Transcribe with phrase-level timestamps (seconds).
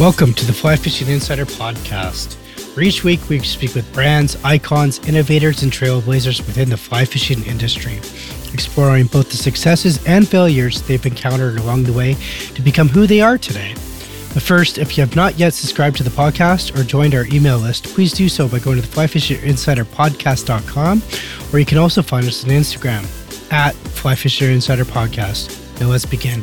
[0.00, 2.36] Welcome to the Fly Fishing Insider Podcast,
[2.74, 7.44] where each week we speak with brands, icons, innovators, and trailblazers within the fly fishing
[7.44, 7.98] industry,
[8.54, 12.14] exploring both the successes and failures they've encountered along the way
[12.54, 13.74] to become who they are today.
[14.32, 17.58] But first, if you have not yet subscribed to the podcast or joined our email
[17.58, 21.02] list, please do so by going to the flyfisherinsiderpodcast.com,
[21.52, 23.02] or you can also find us on Instagram
[23.52, 25.78] at flyfisherinsiderpodcast.
[25.78, 26.42] Now let's begin.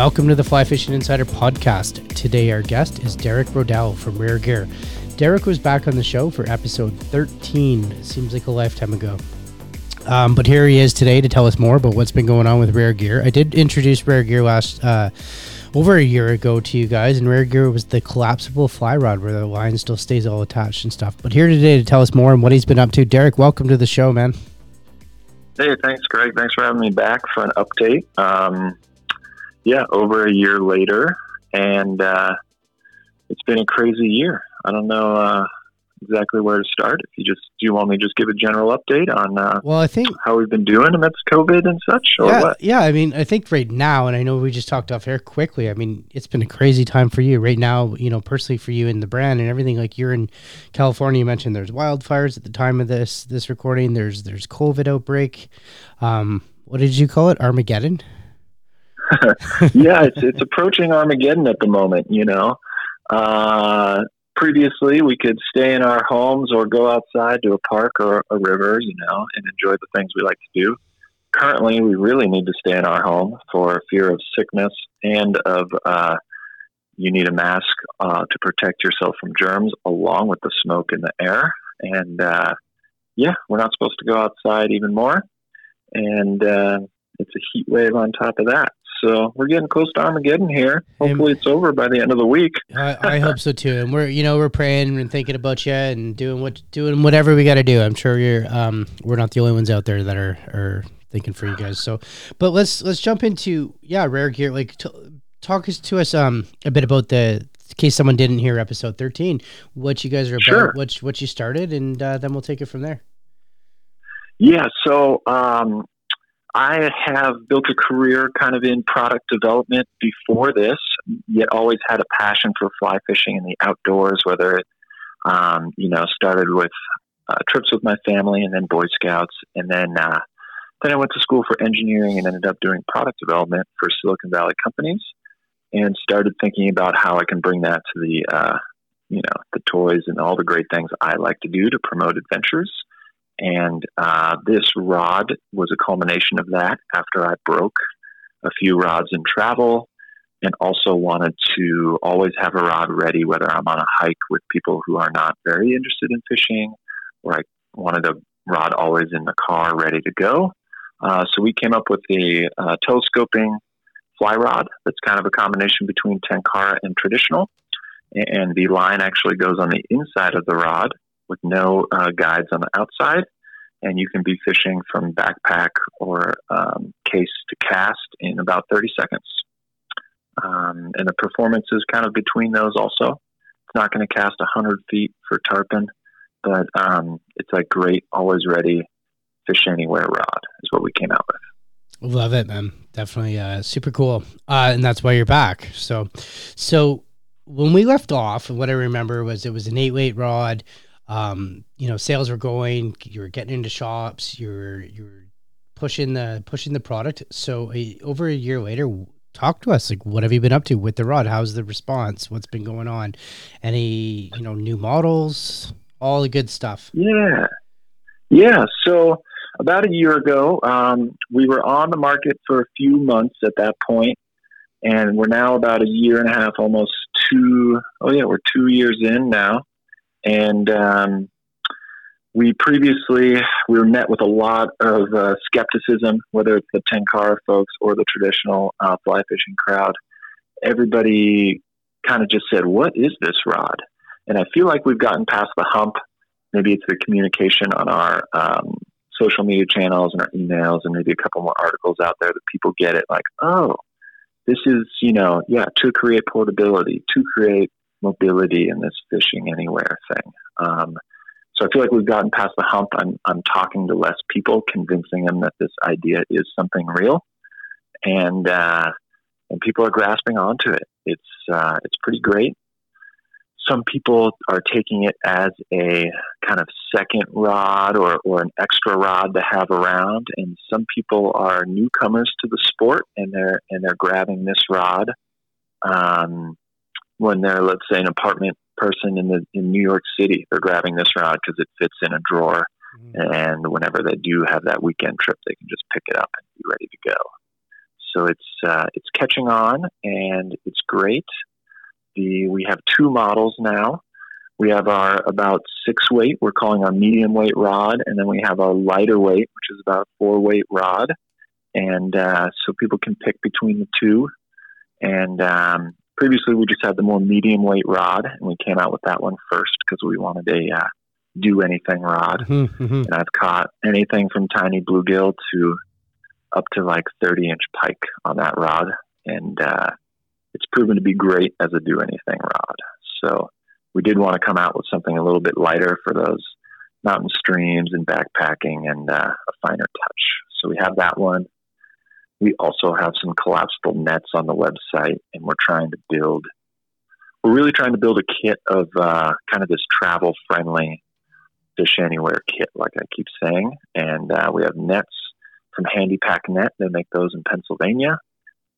[0.00, 2.08] Welcome to the Fly Fishing Insider podcast.
[2.14, 4.66] Today, our guest is Derek Rodell from Reyr Gear.
[5.18, 8.02] Derek was back on the show for episode 13.
[8.02, 9.18] Seems like a lifetime ago.
[10.06, 12.58] Um, but here he is today to tell us more about what's been going on
[12.58, 13.22] with Reyr Gear.
[13.22, 15.10] I did introduce Reyr Gear last uh,
[15.74, 19.18] over a year ago to you guys, and Reyr Gear was the collapsible fly rod
[19.18, 21.14] where the line still stays all attached and stuff.
[21.20, 23.36] But here today to tell us more and what he's been up to, Derek.
[23.36, 24.32] Welcome to the show, man.
[25.58, 26.32] Hey, thanks, Greg.
[26.34, 28.06] Thanks for having me back for an update.
[28.16, 28.78] Um,
[29.64, 31.16] yeah, over a year later,
[31.52, 32.34] and uh,
[33.28, 34.42] it's been a crazy year.
[34.64, 35.46] I don't know uh,
[36.02, 37.00] exactly where to start.
[37.02, 39.60] If you just do you want me to just give a general update on uh,
[39.62, 42.62] well, I think how we've been doing amidst COVID and such, or yeah, what?
[42.62, 45.18] Yeah, I mean, I think right now, and I know we just talked off air
[45.18, 45.68] quickly.
[45.68, 47.94] I mean, it's been a crazy time for you right now.
[47.96, 49.76] You know, personally for you and the brand and everything.
[49.76, 50.30] Like you're in
[50.72, 51.18] California.
[51.18, 53.94] You mentioned there's wildfires at the time of this this recording.
[53.94, 55.48] There's there's COVID outbreak.
[56.00, 57.40] Um, what did you call it?
[57.40, 58.00] Armageddon.
[59.74, 62.06] yeah, it's it's approaching Armageddon at the moment.
[62.10, 62.56] You know,
[63.10, 64.02] uh,
[64.36, 68.38] previously we could stay in our homes or go outside to a park or a
[68.38, 70.76] river, you know, and enjoy the things we like to do.
[71.32, 75.70] Currently, we really need to stay in our home for fear of sickness and of
[75.84, 76.16] uh,
[76.96, 77.64] you need a mask
[78.00, 81.52] uh, to protect yourself from germs, along with the smoke in the air.
[81.80, 82.54] And uh,
[83.16, 85.22] yeah, we're not supposed to go outside even more,
[85.94, 86.80] and uh,
[87.18, 88.72] it's a heat wave on top of that.
[89.04, 90.84] So we're getting close to Armageddon here.
[91.00, 92.52] Hopefully, it's over by the end of the week.
[92.76, 93.78] I, I, hope so too.
[93.78, 97.34] And we're, you know, we're praying and thinking about you and doing what, doing whatever
[97.34, 97.80] we got to do.
[97.80, 101.32] I'm sure you're, um, we're not the only ones out there that are, are thinking
[101.32, 101.80] for you guys.
[101.80, 102.00] So,
[102.38, 104.50] but let's let's jump into yeah, Reyr Gear.
[104.50, 104.90] Like, t-
[105.40, 109.40] talk to us um a bit about the in case someone didn't hear episode 13
[109.74, 110.72] what you guys are about sure.
[110.74, 113.02] what what you started and uh, then we'll take it from there
[114.38, 115.84] yeah so um
[116.54, 120.78] I have built a career kind of in product development before this,
[121.28, 124.66] yet always had a passion for fly fishing in the outdoors, whether it,
[125.24, 126.72] um, you know, started with
[127.28, 129.36] uh, trips with my family and then Boy Scouts.
[129.54, 130.20] And then, uh,
[130.82, 134.30] then I went to school for engineering and ended up doing product development for Silicon
[134.30, 135.02] Valley companies
[135.72, 138.58] and started thinking about how I can bring that to the, uh,
[139.08, 142.16] you know, the toys and all the great things I like to do to promote
[142.16, 142.72] adventures.
[143.40, 147.76] And uh, this rod was a culmination of that after I broke
[148.44, 149.88] a few rods in travel
[150.42, 154.42] and also wanted to always have a rod ready, whether I'm on a hike with
[154.50, 156.74] people who are not very interested in fishing
[157.22, 157.40] or I
[157.74, 158.14] wanted a
[158.46, 160.52] rod always in the car ready to go.
[161.02, 163.56] Uh, so we came up with the uh, telescoping
[164.18, 167.48] fly rod that's kind of a combination between Tenkara and traditional.
[168.14, 170.92] And the line actually goes on the inside of the rod
[171.30, 173.24] with no uh, guides on the outside.
[173.82, 178.88] And you can be fishing from backpack or um, case to cast in about 30
[178.98, 179.24] seconds.
[180.42, 183.12] Um, and the performance is kind of between those also.
[183.12, 185.86] It's not going to cast 100 feet for tarpon,
[186.42, 188.82] but um, it's a great, always ready
[189.46, 192.12] fish anywhere rod, is what we came out with.
[192.12, 192.72] Love it, man.
[192.92, 194.24] Definitely uh, super cool.
[194.46, 195.68] Uh, and that's why you're back.
[195.72, 196.08] So,
[196.54, 197.04] so
[197.44, 200.64] when we left off, what I remember was it was an eight weight rod
[201.10, 205.26] um, you know, sales were going, you were getting into shops, you're you're
[205.74, 207.24] pushing the pushing the product.
[207.32, 208.88] So a, over a year later,
[209.34, 209.90] talk to us.
[209.90, 211.26] Like, what have you been up to with the rod?
[211.26, 212.30] How's the response?
[212.30, 213.16] What's been going on?
[213.60, 215.74] Any you know new models?
[216.00, 216.92] All the good stuff.
[216.94, 217.48] Yeah,
[218.30, 218.64] yeah.
[218.84, 219.20] So
[219.58, 223.54] about a year ago, um, we were on the market for a few months at
[223.56, 224.16] that point,
[224.84, 226.92] and we're now about a year and a half, almost
[227.28, 227.80] two.
[228.00, 229.62] Oh yeah, we're two years in now
[230.24, 231.28] and um,
[232.34, 237.36] we previously we were met with a lot of uh, skepticism, whether it's the Tenkara
[237.46, 239.92] folks or the traditional uh, fly fishing crowd.
[240.62, 241.62] Everybody
[242.06, 243.76] kind of just said, "What is this rod?"
[244.26, 245.94] And I feel like we've gotten past the hump.
[246.52, 248.74] Maybe it's the communication on our um,
[249.20, 252.40] social media channels and our emails and maybe a couple more articles out there that
[252.50, 253.76] people get it like, oh,
[254.46, 257.70] this is, you know, yeah, to create portability, to create
[258.02, 260.32] mobility in this fishing anywhere thing.
[260.58, 260.96] Um,
[261.54, 262.88] so I feel like we've gotten past the hump.
[262.96, 267.24] I'm, I'm talking to less people, convincing them that this idea is something real.
[268.04, 268.90] And, uh,
[269.50, 270.84] and people are grasping onto it.
[271.04, 272.54] It's, uh, it's pretty great
[273.70, 276.10] some people are taking it as a
[276.46, 281.32] kind of second rod or, or an extra rod to have around and some people
[281.34, 285.10] are newcomers to the sport and they're and they're grabbing this rod
[285.82, 286.56] um,
[287.20, 290.94] when they're let's say an apartment person in the in New York City they're grabbing
[290.96, 292.64] this rod because it fits in a drawer
[292.98, 293.32] mm-hmm.
[293.32, 296.46] and whenever they do have that weekend trip they can just pick it up and
[296.56, 297.20] be ready to go
[298.14, 301.26] so it's uh, it's catching on and it's great
[302.16, 304.02] the we have two models now.
[304.58, 308.42] We have our about six weight, we're calling our medium weight rod, and then we
[308.44, 311.12] have our lighter weight, which is about four weight rod.
[311.74, 314.28] And uh, so people can pick between the two.
[315.00, 318.92] And um, previously we just had the more medium weight rod, and we came out
[318.92, 320.88] with that one first because we wanted a uh,
[321.40, 322.44] do anything rod.
[322.46, 322.94] Mm-hmm, mm-hmm.
[322.94, 325.76] And I've caught anything from tiny bluegill to
[326.54, 328.88] up to like 30 inch pike on that rod.
[329.24, 329.90] And uh,
[330.54, 332.76] it's proven to be great as a do anything rod.
[333.24, 333.48] So
[333.94, 336.44] we did want to come out with something a little bit lighter for those
[337.02, 340.22] mountain streams and backpacking and uh, a finer touch.
[340.60, 341.46] So we have that one.
[342.40, 346.46] We also have some collapsible nets on the website, and we're trying to build.
[347.44, 351.02] We're really trying to build a kit of uh, kind of this travel friendly
[351.76, 353.72] fish anywhere kit, like I keep saying.
[353.94, 355.08] And uh, we have nets
[355.74, 356.72] from Handy Pack Net.
[356.78, 358.18] They make those in Pennsylvania.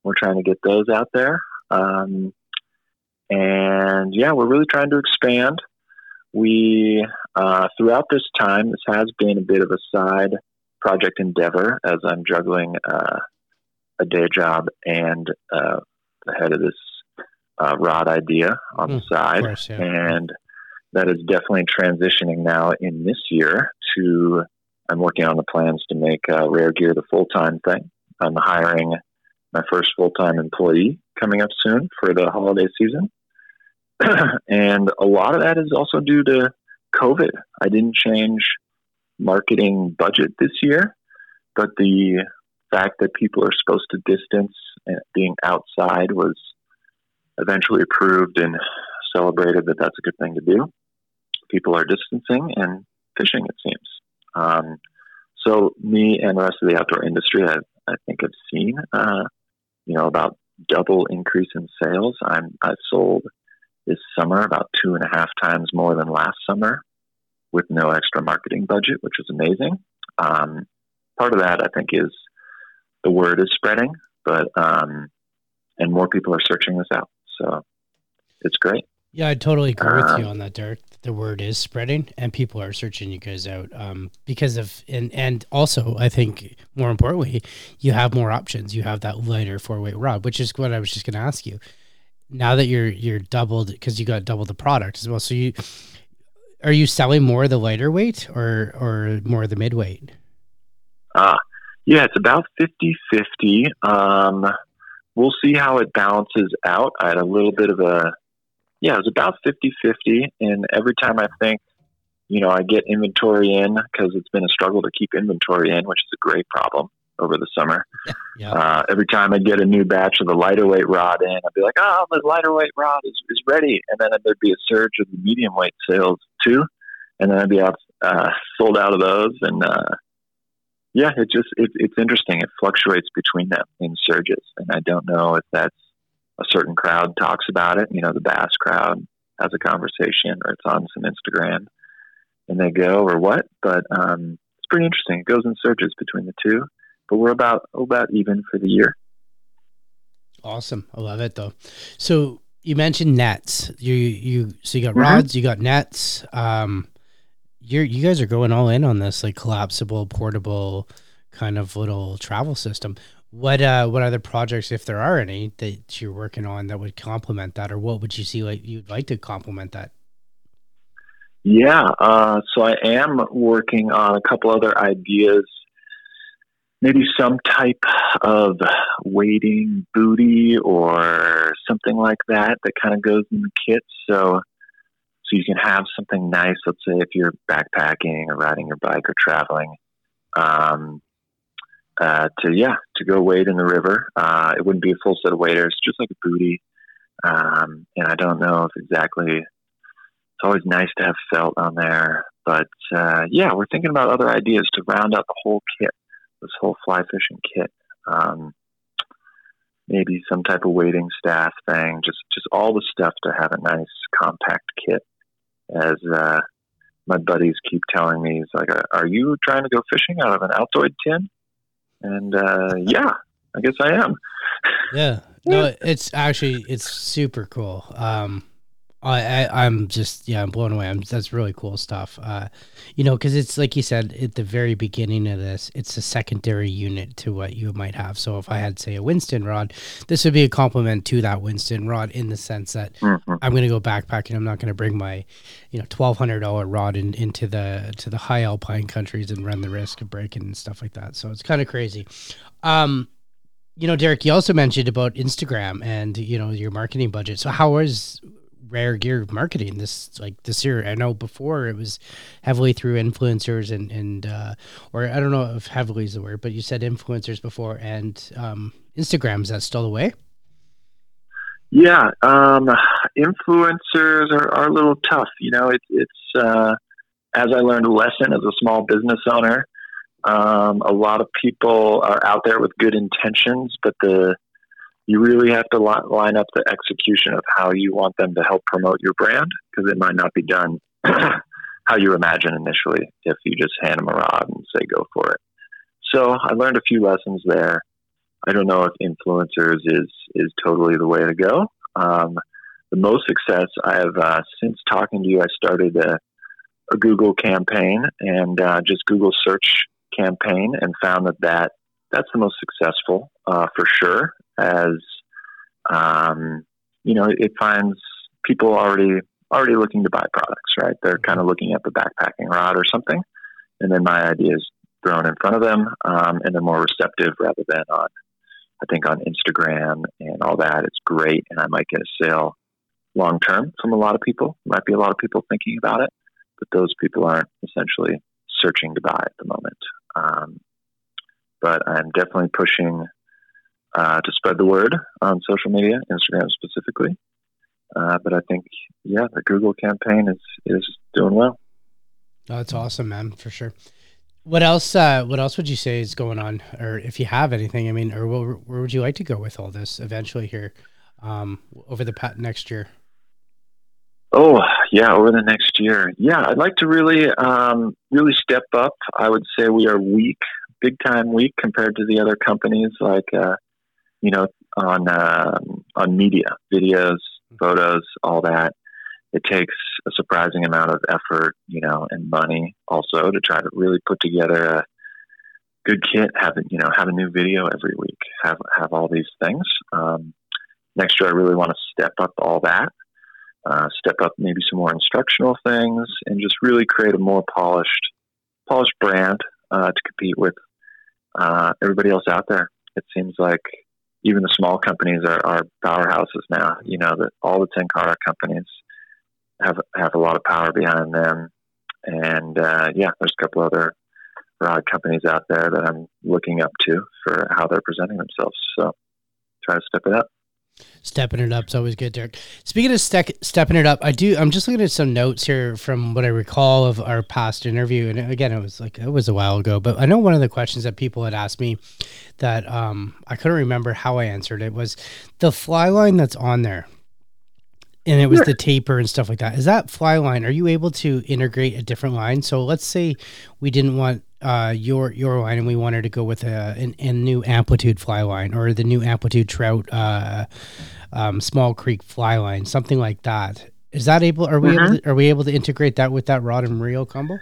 [0.05, 1.41] We're trying to get those out there.
[1.71, 2.33] Um,
[3.31, 5.59] and yeah, we're really trying to expand.
[6.33, 10.35] We, uh, throughout this time, this has been a bit of a side
[10.81, 13.19] project endeavor as I'm juggling uh,
[14.03, 15.81] a day job and uh,
[16.27, 16.75] the head of this
[17.59, 19.45] uh, rod idea on mm, the hmm, side.
[19.45, 19.81] Course, yeah.
[19.81, 20.31] And
[20.93, 24.43] that is definitely transitioning now in this year to
[24.91, 27.91] I'm working on the plans to make uh, Reyr Gear the full time thing.
[28.21, 28.95] I'm hiring
[29.53, 33.11] my first full time employee coming up soon for the holiday season.
[34.49, 36.53] and a lot of that is also due to
[36.95, 37.31] COVID.
[37.63, 38.43] I didn't change
[39.19, 40.97] marketing budget this year,
[41.55, 42.25] but the
[42.73, 44.55] fact that people are supposed to distance
[44.87, 46.35] and being outside was
[47.39, 48.57] eventually approved and
[49.15, 50.73] celebrated that that's a good thing to do.
[51.51, 52.85] People are distancing and
[53.19, 53.89] fishing, it seems.
[54.35, 54.79] Um,
[55.47, 57.57] so me and the rest of the outdoor industry, I,
[57.89, 59.25] I think, have seen, uh,
[59.87, 60.37] you know, about
[60.69, 62.17] double increase in sales.
[62.25, 63.23] I'm I've sold
[63.87, 66.83] this summer about two and a half times more than last summer
[67.51, 69.79] with no extra marketing budget, which is amazing.
[70.19, 70.67] Um,
[71.19, 72.13] part of that I think is
[73.05, 73.93] the word is spreading,
[74.25, 75.09] but um,
[75.79, 77.09] and more people are searching this out.
[77.39, 77.65] So
[78.43, 78.85] it's great.
[79.15, 80.81] Yeah, I totally agree with you um, on that, Derek.
[81.03, 85.13] The word is spreading, and people are searching you guys out um, because of and
[85.13, 87.43] and also I think more importantly,
[87.81, 88.75] you have more options.
[88.75, 91.21] You have that lighter four weight rod, which is what I was just going to
[91.21, 91.59] ask you.
[92.31, 95.53] Now that you're you're doubled because you got double the product as well, so you
[96.65, 100.13] are you selling more the lighter weight or or more of the mid weight?
[101.15, 101.37] Ah,
[101.85, 103.67] yeah, it's about 50-50.
[103.83, 104.47] Um,
[105.15, 106.93] we'll see how it balances out.
[107.01, 108.13] I had a little bit of a
[108.83, 110.35] yeah, it was about 50 50.
[110.41, 111.61] And every time I think,
[112.29, 115.87] you know, I get inventory in because it's been a struggle to keep inventory in,
[115.87, 117.87] which is a great problem over the summer.
[118.39, 118.53] Yeah.
[118.53, 121.55] Uh, every time I get a new batch of the lighter weight rod in, I'd
[121.55, 123.79] be like, oh, the lighter weight rod is, is ready.
[123.91, 126.65] And then there'd be a surge of the medium weight sales too.
[127.21, 129.37] And then I'd be out, uh, sold out of those.
[129.43, 129.85] And, uh,
[130.95, 132.41] yeah, it just, it, it's interesting.
[132.41, 134.45] It fluctuates between them in surges.
[134.59, 135.77] And I don't know if that's
[136.41, 137.89] a certain crowd talks about it.
[137.91, 139.07] You know, the bass crowd
[139.41, 141.67] has a conversation, or it's on some Instagram,
[142.49, 143.47] and they go or what.
[143.63, 145.21] But um, it's pretty interesting.
[145.21, 146.65] It goes in surges between the two,
[147.09, 148.97] but we're about about even for the year.
[150.45, 151.53] Awesome, I love it though.
[151.99, 153.71] So you mentioned nets.
[153.79, 155.01] You you so you got mm-hmm.
[155.01, 156.25] rods, you got nets.
[156.33, 156.89] Um,
[157.65, 160.89] you're you guys are going all in on this like collapsible, portable
[161.31, 162.97] kind of little travel system.
[163.31, 166.97] What uh what other projects, if there are any, that you're working on that would
[166.97, 169.93] complement that, or what would you see like you'd like to complement that?
[171.45, 175.45] Yeah, uh, so I am working on a couple other ideas.
[176.81, 177.83] Maybe some type
[178.23, 178.59] of
[179.05, 183.83] wading booty or something like that that kind of goes in the kit.
[184.09, 184.41] So,
[185.33, 186.57] so you can have something nice.
[186.67, 189.77] Let's say if you're backpacking or riding your bike or traveling,
[190.37, 191.01] um,
[192.01, 194.09] uh, to yeah to go wade in the river.
[194.17, 196.63] Uh, it wouldn't be a full set of waders, just like a booty.
[197.25, 199.39] Um, and I don't know if exactly.
[199.39, 204.29] It's always nice to have felt on there, but uh, yeah, we're thinking about other
[204.29, 205.91] ideas to round out the whole kit,
[206.41, 207.71] this whole fly fishing kit.
[208.09, 208.53] Um,
[209.87, 213.61] maybe some type of wading staff thing, just just all the stuff to have a
[213.61, 213.87] nice
[214.21, 215.03] compact kit.
[215.75, 216.41] As uh,
[217.07, 220.43] my buddies keep telling me, he's like, "Are you trying to go fishing out of
[220.43, 221.29] an Altoid tin?"
[222.03, 223.13] And uh, yeah,
[223.57, 224.17] I guess I am.
[224.93, 227.87] Yeah, no, it's actually it's super cool.
[227.95, 228.45] Um,
[229.03, 230.89] I, I am just yeah I'm blown away.
[230.89, 232.19] I'm, that's really cool stuff.
[232.23, 232.49] Uh,
[232.95, 236.03] you know, because it's like you said at the very beginning of this, it's a
[236.03, 238.17] secondary unit to what you might have.
[238.17, 239.73] So if I had say a Winston rod,
[240.07, 243.35] this would be a complement to that Winston rod in the sense that mm-hmm.
[243.43, 244.37] I'm going to go backpacking.
[244.37, 245.25] I'm not going to bring my
[245.71, 249.45] you know twelve hundred dollar rod in, into the to the high alpine countries and
[249.45, 251.17] run the risk of breaking and stuff like that.
[251.17, 252.07] So it's kind of crazy.
[252.63, 253.09] Um,
[253.77, 257.41] you know, Derek, you also mentioned about Instagram and you know your marketing budget.
[257.41, 258.21] So how is
[258.69, 260.87] Reyr Gear marketing this like this year.
[260.87, 261.99] I know before it was
[262.43, 264.55] heavily through influencers and and uh,
[264.93, 268.31] or I don't know if heavily is the word, but you said influencers before and
[268.37, 269.43] um, Instagram.
[269.43, 270.13] Is that still the way?
[271.71, 272.69] Yeah, um,
[273.17, 275.29] influencers are, are a little tough.
[275.41, 276.75] You know, it, it's uh,
[277.35, 279.67] as I learned a lesson as a small business owner.
[280.25, 284.37] Um, a lot of people are out there with good intentions, but the
[285.07, 288.43] you really have to li- line up the execution of how you want them to
[288.43, 293.37] help promote your brand because it might not be done how you imagine initially if
[293.45, 295.41] you just hand them a rod and say go for it.
[296.15, 297.81] So I learned a few lessons there.
[298.47, 301.67] I don't know if influencers is is totally the way to go.
[301.97, 302.37] Um,
[302.91, 306.19] the most success I have uh, since talking to you, I started a,
[306.93, 309.85] a Google campaign and uh, just Google search
[310.17, 311.73] campaign and found that that
[312.11, 314.93] that's the most successful uh, for sure as
[315.91, 316.65] um,
[317.05, 317.99] you know it finds
[318.45, 319.21] people already
[319.53, 320.97] already looking to buy products right?
[321.03, 323.21] They're kind of looking at the backpacking rod or something
[323.81, 324.71] and then my idea is
[325.05, 328.09] thrown in front of them um, and they're more receptive rather than on
[328.83, 330.85] i think on instagram and all that.
[330.85, 332.57] It's great and i might get a sale
[333.15, 334.57] long term from a lot of people.
[334.65, 336.11] Might be a lot of people thinking about it
[336.59, 338.23] but those people aren't essentially
[338.61, 339.79] searching to buy at the moment.
[340.15, 340.61] Um,
[341.61, 343.07] but i'm definitely pushing
[343.95, 347.17] uh, to spread the word on social media, Instagram specifically.
[347.95, 348.65] Uh, but I think,
[349.05, 351.59] yeah, the Google campaign is is doing well.
[352.51, 353.75] Oh, that's awesome, man, for sure.
[354.45, 354.97] What else?
[354.97, 357.89] Uh, what else would you say is going on, or if you have anything?
[357.89, 360.73] I mean, or where, where would you like to go with all this eventually here,
[361.23, 362.89] um, over the pat next year?
[364.33, 366.13] Oh yeah, over the next year.
[366.19, 368.97] Yeah, I'd like to really, um, really step up.
[369.17, 370.39] I would say we are weak,
[370.81, 373.57] big time weak compared to the other companies like uh,
[374.23, 375.59] you know, on uh,
[375.97, 377.19] on media, videos,
[377.61, 378.73] photos, all that.
[379.33, 379.75] It takes
[380.07, 384.21] a surprising amount of effort, you know, and money also to try to really put
[384.21, 384.85] together a
[385.85, 386.31] good kit.
[386.37, 388.19] Have you know, have a new video every week.
[388.43, 389.63] Have have all these things.
[389.93, 390.33] Um,
[390.97, 392.89] next year, I really want to step up all that.
[393.65, 398.11] Uh, step up maybe some more instructional things, and just really create a more polished,
[398.69, 399.39] polished brand
[399.71, 400.55] uh, to compete with
[401.39, 402.69] uh, everybody else out there.
[402.97, 403.61] It seems like
[404.25, 406.77] even the small companies are, are powerhouses now.
[406.85, 408.67] You know that all the Tenkara companies
[409.63, 411.49] have have a lot of power behind them,
[412.05, 413.95] and uh, yeah, there's a couple other
[414.61, 418.57] rod companies out there that I'm looking up to for how they're presenting themselves.
[418.79, 418.93] So
[419.65, 420.29] try to step it up.
[421.03, 422.39] Stepping it up is always good, Derek.
[422.65, 424.37] Speaking of ste- stepping it up, I do.
[424.37, 428.09] I'm just looking at some notes here from what I recall of our past interview,
[428.09, 429.81] and again, it was like it was a while ago.
[429.81, 431.79] But I know one of the questions that people had asked me
[432.39, 434.97] that um, I couldn't remember how I answered it was
[435.41, 436.87] the fly line that's on there,
[438.05, 438.47] and it was sure.
[438.47, 439.57] the taper and stuff like that.
[439.57, 440.45] Is that fly line?
[440.45, 442.43] Are you able to integrate a different line?
[442.43, 443.15] So let's say
[443.61, 446.95] we didn't want uh, your your line, and we wanted to go with a, an,
[446.99, 450.47] a new amplitude fly line or the new amplitude trout uh,
[451.13, 453.71] um, small creek fly line, something like that.
[453.93, 454.47] Is that able?
[454.47, 454.85] Are we mm-hmm.
[454.85, 457.39] able to, are we able to integrate that with that rod and reel combo?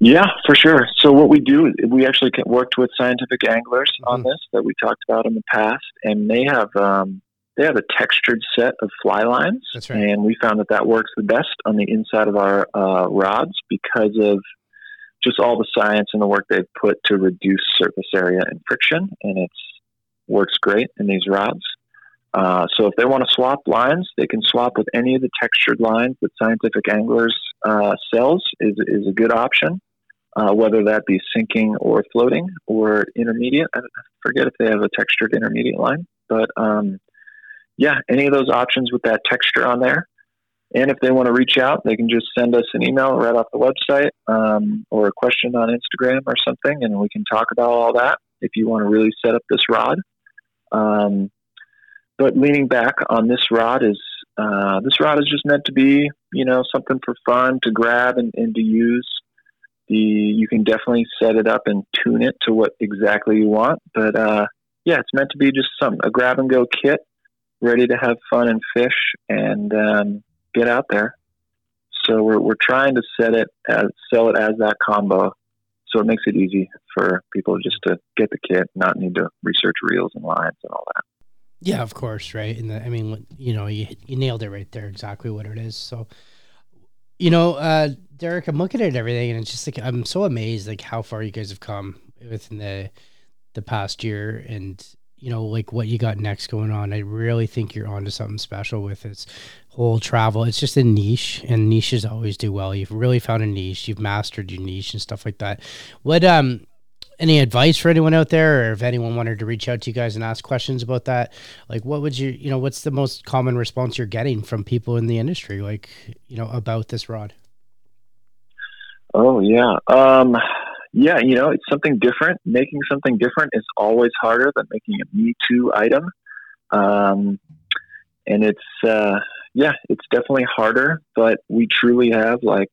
[0.00, 0.86] Yeah, for sure.
[0.98, 4.12] So what we do we actually worked with scientific anglers mm-hmm.
[4.12, 7.22] on this that we talked about in the past, and they have um,
[7.58, 9.90] they have a textured set of fly lines, right.
[9.90, 13.52] and we found that that works the best on the inside of our uh, rods
[13.68, 14.38] because of
[15.22, 19.10] just all the science and the work they've put to reduce surface area and friction,
[19.24, 19.50] and it
[20.28, 21.60] works great in these rods.
[22.32, 25.30] Uh, so if they want to swap lines, they can swap with any of the
[25.42, 27.36] textured lines that Scientific Anglers
[27.66, 29.80] uh, sells is is a good option.
[30.38, 33.68] uh, whether that be sinking or floating or intermediate.
[33.74, 33.80] I
[34.22, 36.98] forget if they have a textured intermediate line, but um,
[37.78, 40.06] yeah, any of those options with that texture on there.
[40.74, 43.34] And if they want to reach out, they can just send us an email right
[43.34, 47.46] off the website um, or a question on Instagram or something, and we can talk
[47.52, 49.98] about all that if you want to really set up this rod.
[50.70, 51.30] Um,
[52.18, 53.98] but leaning back on this rod is
[54.36, 58.18] uh, this rod is just meant to be, you know, something for fun to grab
[58.18, 59.08] and, and to use.
[59.88, 63.78] The you can definitely set it up and tune it to what exactly you want,
[63.94, 64.46] but uh,
[64.84, 67.00] yeah, it's meant to be just some a grab and go kit,
[67.60, 68.94] ready to have fun and fish
[69.28, 70.22] and um,
[70.54, 71.14] get out there.
[72.04, 75.32] So we're we're trying to set it as sell it as that combo,
[75.88, 79.28] so it makes it easy for people just to get the kit, not need to
[79.42, 81.04] research reels and lines and all that.
[81.60, 82.56] Yeah, of course, right.
[82.56, 85.58] And the, I mean, you know, you you nailed it right there, exactly what it
[85.58, 85.76] is.
[85.76, 86.06] So,
[87.18, 90.68] you know, uh, Derek, I'm looking at everything, and it's just like I'm so amazed,
[90.68, 92.00] like how far you guys have come
[92.30, 92.90] within the
[93.54, 94.84] the past year, and
[95.20, 96.92] you know, like what you got next going on.
[96.92, 99.26] I really think you're onto something special with this
[99.70, 100.44] whole travel.
[100.44, 102.74] It's just a niche, and niches always do well.
[102.74, 103.88] You've really found a niche.
[103.88, 105.60] You've mastered your niche and stuff like that.
[106.02, 106.66] What um
[107.18, 109.94] any advice for anyone out there or if anyone wanted to reach out to you
[109.94, 111.32] guys and ask questions about that
[111.68, 114.96] like what would you you know what's the most common response you're getting from people
[114.96, 115.88] in the industry like
[116.28, 117.34] you know about this rod
[119.14, 120.36] oh yeah um
[120.92, 122.40] yeah you know it's something different.
[122.44, 126.10] Making something different is always harder than making a me too item.
[126.70, 127.38] Um
[128.26, 129.18] and it's uh
[129.54, 132.70] yeah it's definitely harder but we truly have like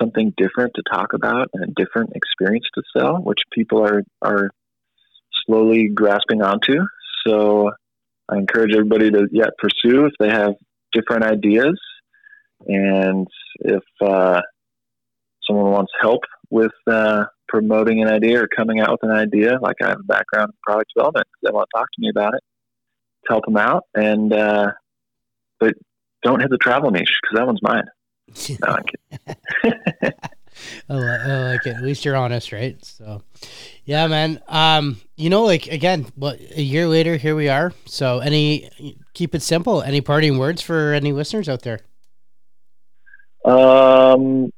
[0.00, 4.50] something different to talk about and a different experience to sell, which people are are
[5.46, 6.80] slowly grasping onto.
[7.26, 7.70] So
[8.28, 10.54] I encourage everybody to yet pursue if they have
[10.92, 11.78] different ideas,
[12.66, 13.26] and
[13.60, 14.40] if uh,
[15.46, 16.22] someone wants help
[16.54, 20.04] with uh, promoting an idea or coming out with an idea, like I have a
[20.04, 22.40] background in product development, they want to talk to me about it,
[23.26, 24.70] to help them out, and uh,
[25.58, 25.74] but
[26.22, 27.84] don't hit the travel niche because that one's mine.
[28.62, 30.12] no, I'm kidding.
[30.88, 31.76] I like it.
[31.76, 32.82] At least you're honest, right?
[32.84, 33.22] So,
[33.84, 34.40] yeah, man.
[34.46, 37.72] Um, you know, like again, what a year later, here we are.
[37.86, 39.82] So, any keep it simple.
[39.82, 41.80] Any parting words for any listeners out there?
[43.44, 44.52] Um,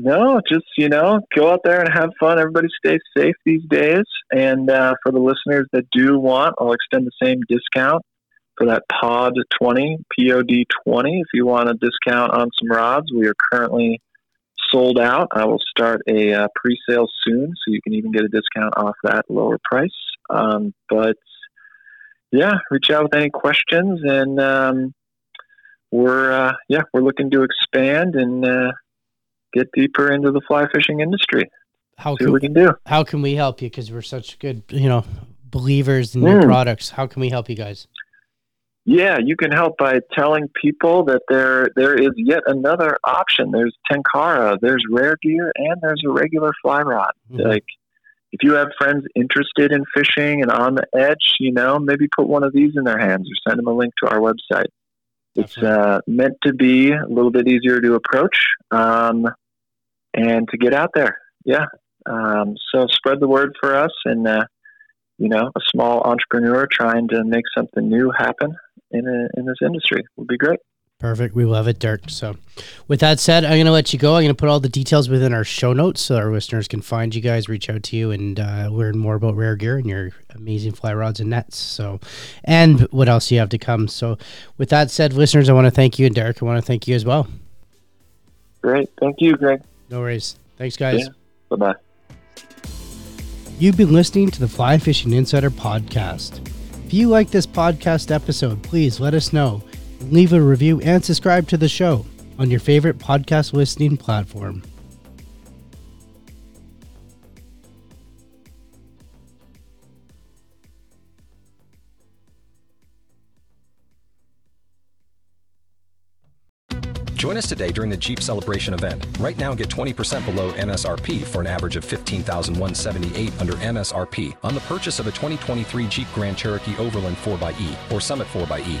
[0.00, 2.38] no, just you know, go out there and have fun.
[2.38, 4.04] Everybody stay safe these days.
[4.30, 8.02] And uh, for the listeners that do want, I'll extend the same discount
[8.58, 13.26] for that pod 20 pod 20 if you want a discount on some rods we
[13.28, 14.02] are currently
[14.70, 18.28] sold out i will start a uh, pre-sale soon so you can even get a
[18.28, 19.90] discount off that lower price
[20.28, 21.16] um, but
[22.32, 24.92] yeah reach out with any questions and um,
[25.92, 28.72] we're uh, yeah we're looking to expand and uh,
[29.52, 31.50] get deeper into the fly fishing industry
[31.96, 34.88] how can we can do how can we help you because we're such good you
[34.88, 35.04] know
[35.44, 36.32] believers in mm.
[36.32, 37.88] your products how can we help you guys
[38.90, 43.50] yeah, you can help by telling people that there there is yet another option.
[43.50, 47.12] There's Tenkara, there's Reyr Gear, and there's a regular fly rod.
[47.30, 47.48] Mm-hmm.
[47.48, 47.66] Like
[48.32, 52.28] if you have friends interested in fishing and on the edge, you know, maybe put
[52.28, 54.68] one of these in their hands or send them a link to our website.
[55.38, 58.36] It's uh, meant to be a little bit easier to approach
[58.72, 59.26] um,
[60.12, 61.16] and to get out there.
[61.44, 61.66] Yeah.
[62.06, 64.44] Um, so spread the word for us and, uh,
[65.16, 68.56] you know, a small entrepreneur trying to make something new happen
[68.90, 70.58] in a, in this industry would be great.
[70.98, 71.32] Perfect.
[71.36, 72.10] We love it, Dirk.
[72.10, 72.34] So,
[72.88, 74.16] with that said, I'm going to let you go.
[74.16, 76.80] I'm going to put all the details within our show notes so our listeners can
[76.80, 79.86] find you guys, reach out to you, and uh, learn more about Reyr Gear and
[79.86, 81.56] your amazing fly rods and nets.
[81.56, 82.00] So,
[82.42, 83.86] and what else you have to come.
[83.86, 84.18] So,
[84.56, 86.88] with that said, listeners, I want to thank you, and Derek, I want to thank
[86.88, 87.28] you as well.
[88.62, 88.90] Great.
[88.98, 89.62] Thank you, Greg.
[89.90, 90.34] No worries.
[90.56, 91.02] Thanks, guys.
[91.02, 91.08] Yeah.
[91.50, 91.74] Bye bye.
[93.60, 96.44] You've been listening to the Fly Fishing Insider podcast.
[96.86, 99.62] If you like this podcast episode, please let us know.
[100.00, 102.06] Leave a review and subscribe to the show
[102.38, 104.62] on your favorite podcast listening platform.
[117.14, 119.04] Join us today during the Jeep Celebration event.
[119.18, 124.60] Right now, get 20% below MSRP for an average of 15178 under MSRP on the
[124.60, 128.80] purchase of a 2023 Jeep Grand Cherokee Overland 4xE or Summit 4xE.